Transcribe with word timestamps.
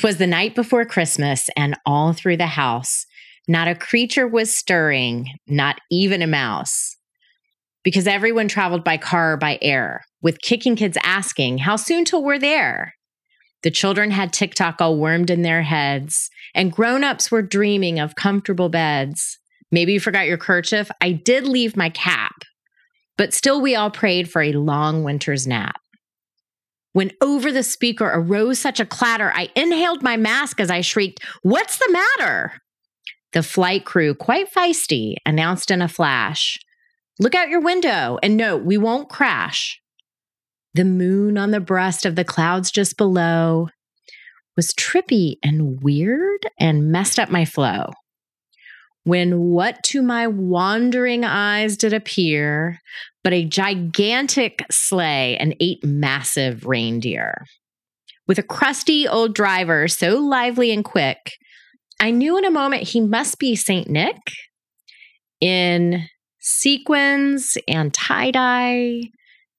Twas 0.00 0.16
the 0.16 0.26
night 0.26 0.54
before 0.54 0.86
Christmas, 0.86 1.50
and 1.58 1.76
all 1.84 2.14
through 2.14 2.38
the 2.38 2.46
house, 2.46 3.04
not 3.46 3.68
a 3.68 3.74
creature 3.74 4.26
was 4.26 4.50
stirring, 4.50 5.26
not 5.46 5.78
even 5.90 6.22
a 6.22 6.26
mouse. 6.26 6.96
Because 7.84 8.06
everyone 8.06 8.48
traveled 8.48 8.82
by 8.82 8.96
car 8.96 9.34
or 9.34 9.36
by 9.36 9.58
air, 9.60 10.00
with 10.22 10.40
kicking 10.40 10.74
kids 10.74 10.96
asking, 11.04 11.58
How 11.58 11.76
soon 11.76 12.06
till 12.06 12.24
we're 12.24 12.38
there? 12.38 12.94
The 13.62 13.70
children 13.70 14.10
had 14.10 14.32
TikTok 14.32 14.80
all 14.80 14.96
wormed 14.96 15.28
in 15.28 15.42
their 15.42 15.64
heads, 15.64 16.30
and 16.54 16.72
grown 16.72 17.04
ups 17.04 17.30
were 17.30 17.42
dreaming 17.42 18.00
of 18.00 18.14
comfortable 18.14 18.70
beds. 18.70 19.38
Maybe 19.70 19.92
you 19.92 20.00
forgot 20.00 20.26
your 20.26 20.38
kerchief. 20.38 20.90
I 21.02 21.12
did 21.12 21.44
leave 21.44 21.76
my 21.76 21.90
cap, 21.90 22.36
but 23.18 23.34
still 23.34 23.60
we 23.60 23.76
all 23.76 23.90
prayed 23.90 24.30
for 24.30 24.40
a 24.40 24.54
long 24.54 25.04
winter's 25.04 25.46
nap. 25.46 25.79
When 26.92 27.12
over 27.20 27.52
the 27.52 27.62
speaker 27.62 28.10
arose 28.12 28.58
such 28.58 28.80
a 28.80 28.86
clatter, 28.86 29.32
I 29.34 29.50
inhaled 29.54 30.02
my 30.02 30.16
mask 30.16 30.60
as 30.60 30.70
I 30.70 30.80
shrieked, 30.80 31.24
What's 31.42 31.78
the 31.78 31.90
matter? 31.92 32.54
The 33.32 33.42
flight 33.42 33.84
crew, 33.84 34.14
quite 34.14 34.52
feisty, 34.52 35.14
announced 35.24 35.70
in 35.70 35.82
a 35.82 35.88
flash, 35.88 36.58
Look 37.20 37.34
out 37.34 37.50
your 37.50 37.60
window 37.60 38.18
and 38.22 38.36
note 38.36 38.64
we 38.64 38.78
won't 38.78 39.10
crash. 39.10 39.80
The 40.72 40.84
moon 40.84 41.36
on 41.36 41.50
the 41.50 41.60
breast 41.60 42.06
of 42.06 42.16
the 42.16 42.24
clouds 42.24 42.70
just 42.70 42.96
below 42.96 43.68
was 44.56 44.72
trippy 44.72 45.34
and 45.42 45.82
weird 45.82 46.48
and 46.58 46.90
messed 46.90 47.18
up 47.18 47.28
my 47.28 47.44
flow. 47.44 47.90
When 49.04 49.40
what 49.40 49.82
to 49.84 50.02
my 50.02 50.26
wandering 50.26 51.24
eyes 51.24 51.76
did 51.76 51.92
appear 51.92 52.80
but 53.22 53.32
a 53.32 53.44
gigantic 53.44 54.64
sleigh 54.70 55.36
and 55.36 55.54
eight 55.60 55.84
massive 55.84 56.66
reindeer. 56.66 57.44
With 58.26 58.38
a 58.38 58.42
crusty 58.42 59.08
old 59.08 59.34
driver 59.34 59.88
so 59.88 60.18
lively 60.18 60.70
and 60.70 60.84
quick, 60.84 61.32
I 61.98 62.10
knew 62.10 62.38
in 62.38 62.44
a 62.44 62.50
moment 62.50 62.84
he 62.84 63.00
must 63.00 63.38
be 63.38 63.56
St. 63.56 63.88
Nick 63.88 64.16
in 65.40 66.06
sequins 66.38 67.58
and 67.68 67.92
tie 67.92 68.30
dye 68.30 69.02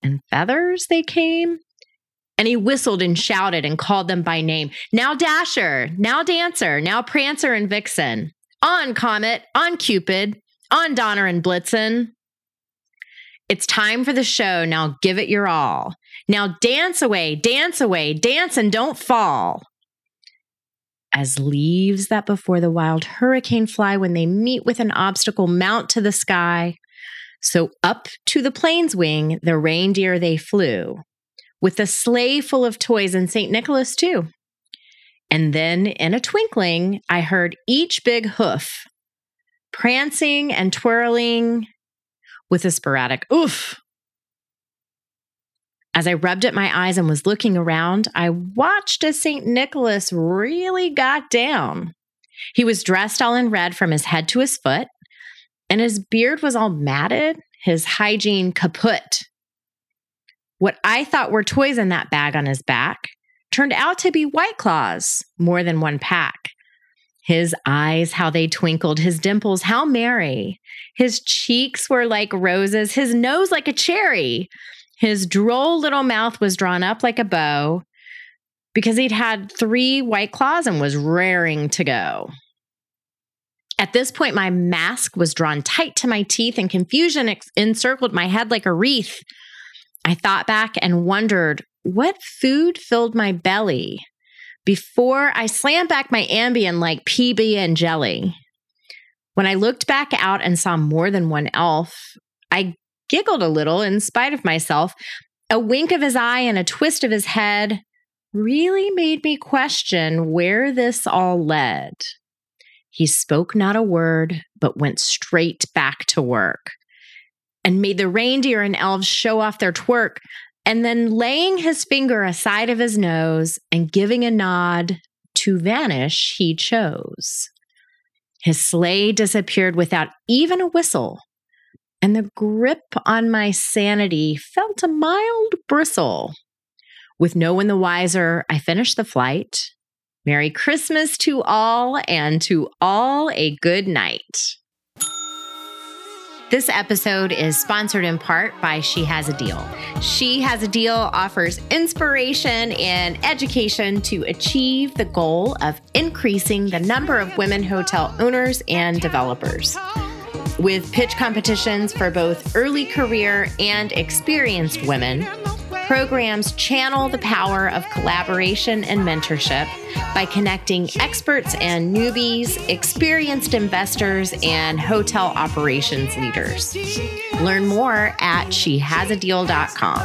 and 0.02 0.22
feathers 0.30 0.88
they 0.89 1.03
came. 1.03 1.59
And 2.38 2.47
he 2.47 2.56
whistled 2.56 3.03
and 3.03 3.19
shouted 3.19 3.66
and 3.66 3.78
called 3.78 4.08
them 4.08 4.23
by 4.23 4.42
name. 4.42 4.72
Now 4.92 5.14
Dasher, 5.14 5.89
now 5.97 6.23
Dancer, 6.23 6.81
now 6.81 7.03
Prancer 7.03 7.53
and 7.53 7.69
Vixen. 7.69 8.31
On 8.61 8.93
Comet, 8.93 9.43
on 9.55 9.77
Cupid, 9.77 10.39
on 10.69 10.95
Donner 10.95 11.25
and 11.25 11.43
Blitzen. 11.43 12.09
It's 13.49 13.65
time 13.65 14.05
for 14.05 14.13
the 14.13 14.23
show. 14.23 14.63
Now 14.65 14.97
give 15.01 15.19
it 15.19 15.27
your 15.27 15.47
all. 15.47 15.95
Now 16.27 16.55
dance 16.61 17.01
away, 17.01 17.35
dance 17.35 17.81
away, 17.81 18.13
dance 18.13 18.55
and 18.55 18.71
don't 18.71 18.97
fall. 18.97 19.63
As 21.13 21.37
leaves 21.39 22.07
that 22.07 22.25
before 22.25 22.61
the 22.61 22.71
wild 22.71 23.03
hurricane 23.03 23.67
fly 23.67 23.97
when 23.97 24.13
they 24.13 24.25
meet 24.25 24.65
with 24.65 24.79
an 24.79 24.91
obstacle 24.91 25.47
mount 25.47 25.89
to 25.89 25.99
the 25.99 26.13
sky, 26.13 26.77
so 27.41 27.71
up 27.83 28.07
to 28.27 28.41
the 28.41 28.51
plane's 28.51 28.95
wing 28.95 29.39
the 29.44 29.57
reindeer 29.57 30.17
they 30.17 30.38
flew, 30.38 31.00
with 31.59 31.79
a 31.79 31.88
sleigh 31.88 32.39
full 32.39 32.63
of 32.63 32.79
toys 32.79 33.13
and 33.13 33.29
St. 33.29 33.51
Nicholas 33.51 33.95
too. 33.95 34.27
And 35.31 35.53
then 35.53 35.88
in 35.88 36.14
a 36.14 36.19
twinkling, 36.19 37.02
I 37.09 37.22
heard 37.22 37.56
each 37.66 38.03
big 38.03 38.28
hoof 38.28 38.84
prancing 39.72 40.52
and 40.52 40.74
twirling 40.74 41.66
with 42.50 42.66
a 42.66 42.72
sporadic 42.72 43.25
oof. 43.31 43.80
As 45.96 46.08
I 46.08 46.14
rubbed 46.14 46.44
at 46.44 46.53
my 46.53 46.88
eyes 46.88 46.97
and 46.97 47.08
was 47.08 47.25
looking 47.25 47.56
around, 47.56 48.09
I 48.14 48.30
watched 48.30 49.06
as 49.06 49.19
St. 49.19 49.46
Nicholas 49.46 50.12
really 50.12 50.90
got 50.90 51.30
down. 51.30 51.94
He 52.53 52.66
was 52.66 52.84
dressed 52.84 53.22
all 53.22 53.36
in 53.36 53.50
red 53.50 53.75
from 53.75 53.92
his 53.92 54.06
head 54.06 54.28
to 54.30 54.40
his 54.40 54.58
foot, 54.58 54.88
and 55.69 55.80
his 55.80 56.00
beard 56.00 56.42
was 56.42 56.56
all 56.56 56.69
matted, 56.69 57.40
his 57.63 57.86
hygiene 57.86 58.52
kaput. 58.52 59.19
What 60.59 60.78
I 60.84 61.06
thought 61.06 61.31
were 61.31 61.44
toys 61.44 61.78
in 61.78 61.90
that 61.90 62.09
bag 62.09 62.36
on 62.36 62.46
his 62.46 62.62
back 62.62 63.09
turned 63.51 63.73
out 63.73 63.97
to 64.00 64.12
be 64.12 64.25
White 64.25 64.57
Claws, 64.57 65.23
more 65.38 65.63
than 65.63 65.81
one 65.81 66.00
pack. 66.00 66.51
His 67.23 67.56
eyes, 67.66 68.13
how 68.13 68.29
they 68.29 68.47
twinkled, 68.47 69.00
his 69.00 69.19
dimples, 69.19 69.63
how 69.63 69.85
merry. 69.85 70.59
His 70.95 71.22
cheeks 71.22 71.89
were 71.89 72.06
like 72.06 72.34
roses, 72.34 72.94
his 72.94 73.13
nose 73.13 73.51
like 73.51 73.67
a 73.67 73.73
cherry. 73.73 74.50
His 74.97 75.25
droll 75.25 75.79
little 75.79 76.03
mouth 76.03 76.39
was 76.39 76.57
drawn 76.57 76.84
up 76.84 77.03
like 77.03 77.19
a 77.19 77.23
bow 77.23 77.84
because 78.73 78.97
he'd 78.97 79.12
had 79.12 79.51
three 79.51 80.01
white 80.01 80.31
claws 80.31 80.66
and 80.68 80.81
was 80.81 80.95
raring 80.95 81.69
to 81.69 81.83
go. 81.83 82.29
At 83.78 83.94
this 83.94 84.12
point, 84.12 84.35
my 84.35 84.50
mask 84.50 85.16
was 85.16 85.33
drawn 85.33 85.63
tight 85.63 85.95
to 85.97 86.07
my 86.07 86.22
teeth 86.23 86.57
and 86.57 86.69
confusion 86.69 87.35
encircled 87.56 88.13
my 88.13 88.28
head 88.28 88.51
like 88.51 88.66
a 88.66 88.73
wreath. 88.73 89.23
I 90.06 90.13
thought 90.13 90.47
back 90.47 90.75
and 90.81 91.06
wondered 91.06 91.66
what 91.84 92.22
food 92.22 92.78
filled 92.78 93.16
my 93.16 93.31
belly 93.31 94.00
before 94.66 95.31
I 95.36 95.47
slammed 95.47 95.90
back 95.90 96.12
my 96.12 96.24
Ambien 96.30 96.80
like 96.80 97.06
PB 97.06 97.56
and 97.56 97.75
jelly. 97.75 98.36
When 99.34 99.47
I 99.47 99.56
looked 99.56 99.88
back 99.88 100.12
out 100.14 100.42
and 100.42 100.59
saw 100.59 100.78
more 100.78 101.09
than 101.09 101.30
one 101.30 101.50
elf, 101.53 101.96
I 102.52 102.75
giggled 103.09 103.42
a 103.42 103.47
little 103.47 103.81
in 103.81 104.00
spite 104.00 104.34
of 104.34 104.46
myself. 104.46 104.94
A 105.50 105.59
wink 105.59 105.92
of 105.92 106.02
his 106.02 106.16
eye 106.16 106.40
and 106.40 106.58
a 106.58 106.64
twist 106.64 107.03
of 107.03 107.12
his 107.12 107.25
head 107.25 107.81
really 108.34 108.90
made 108.92 109.24
me 109.24 109.38
question 109.38 110.31
where 110.31 110.72
this 110.72 111.08
all 111.08 111.46
led. 111.46 111.94
He 112.90 113.08
spoke 113.08 113.56
not 113.56 113.75
a 113.75 113.81
word, 113.81 114.42
but 114.59 114.78
went 114.78 115.00
straight 115.00 115.66
back 115.74 116.06
to 116.08 116.22
work 116.22 116.72
and 117.63 117.81
made 117.81 117.98
the 117.98 118.08
reindeer 118.08 118.62
and 118.62 118.75
elves 118.75 119.08
show 119.08 119.40
off 119.40 119.59
their 119.59 119.74
twerk 119.74 120.18
and 120.66 120.85
then 120.85 121.11
laying 121.11 121.57
his 121.57 121.83
finger 121.83 122.23
aside 122.23 122.69
of 122.69 122.79
his 122.79 122.97
nose 122.97 123.59
and 123.72 123.91
giving 123.91 124.23
a 124.23 124.31
nod 124.31 124.99
to 125.35 125.59
vanish, 125.59 126.35
he 126.38 126.55
chose. 126.55 127.49
His 128.44 128.63
sleigh 128.63 129.11
disappeared 129.11 129.75
without 129.75 130.09
even 130.27 130.61
a 130.61 130.67
whistle, 130.67 131.19
and 132.01 132.16
the 132.16 132.29
grip 132.35 132.81
on 133.05 133.29
my 133.29 133.51
sanity 133.51 134.35
felt 134.35 134.83
a 134.83 134.88
mild 134.88 135.55
bristle. 135.67 136.33
With 137.19 137.35
no 137.35 137.53
one 137.53 137.67
the 137.67 137.77
wiser, 137.77 138.45
I 138.50 138.57
finished 138.57 138.97
the 138.97 139.05
flight. 139.05 139.69
Merry 140.25 140.50
Christmas 140.50 141.17
to 141.19 141.41
all, 141.44 142.00
and 142.07 142.41
to 142.44 142.69
all 142.79 143.29
a 143.31 143.57
good 143.61 143.88
night. 143.88 144.55
This 146.51 146.67
episode 146.67 147.31
is 147.31 147.57
sponsored 147.57 148.03
in 148.03 148.17
part 148.17 148.59
by 148.59 148.81
She 148.81 149.06
Has 149.06 149.29
a 149.29 149.34
Deal. 149.38 149.66
She 150.01 150.41
Has 150.41 150.62
a 150.62 150.67
Deal 150.67 150.94
offers 150.94 151.62
inspiration 151.69 152.73
and 152.73 153.17
education 153.23 154.01
to 154.01 154.24
achieve 154.24 154.94
the 154.95 155.06
goal 155.06 155.56
of 155.62 155.80
increasing 155.94 156.65
the 156.69 156.81
number 156.81 157.19
of 157.19 157.38
women 157.38 157.63
hotel 157.63 158.13
owners 158.19 158.62
and 158.68 159.00
developers. 159.00 159.77
With 160.59 160.92
pitch 160.92 161.15
competitions 161.15 161.94
for 161.94 162.12
both 162.12 162.53
early 162.53 162.86
career 162.86 163.48
and 163.57 163.94
experienced 163.94 164.86
women, 164.86 165.25
programs 165.91 166.53
channel 166.53 167.09
the 167.09 167.17
power 167.17 167.69
of 167.69 167.83
collaboration 167.89 168.85
and 168.85 169.01
mentorship 169.01 169.67
by 170.13 170.23
connecting 170.23 170.88
experts 171.01 171.53
and 171.55 171.93
newbies, 171.93 172.57
experienced 172.69 173.53
investors, 173.53 174.33
and 174.41 174.79
hotel 174.79 175.33
operations 175.35 176.15
leaders. 176.15 176.77
Learn 177.41 177.67
more 177.67 178.15
at 178.21 178.47
shehasadeal.com. 178.47 179.99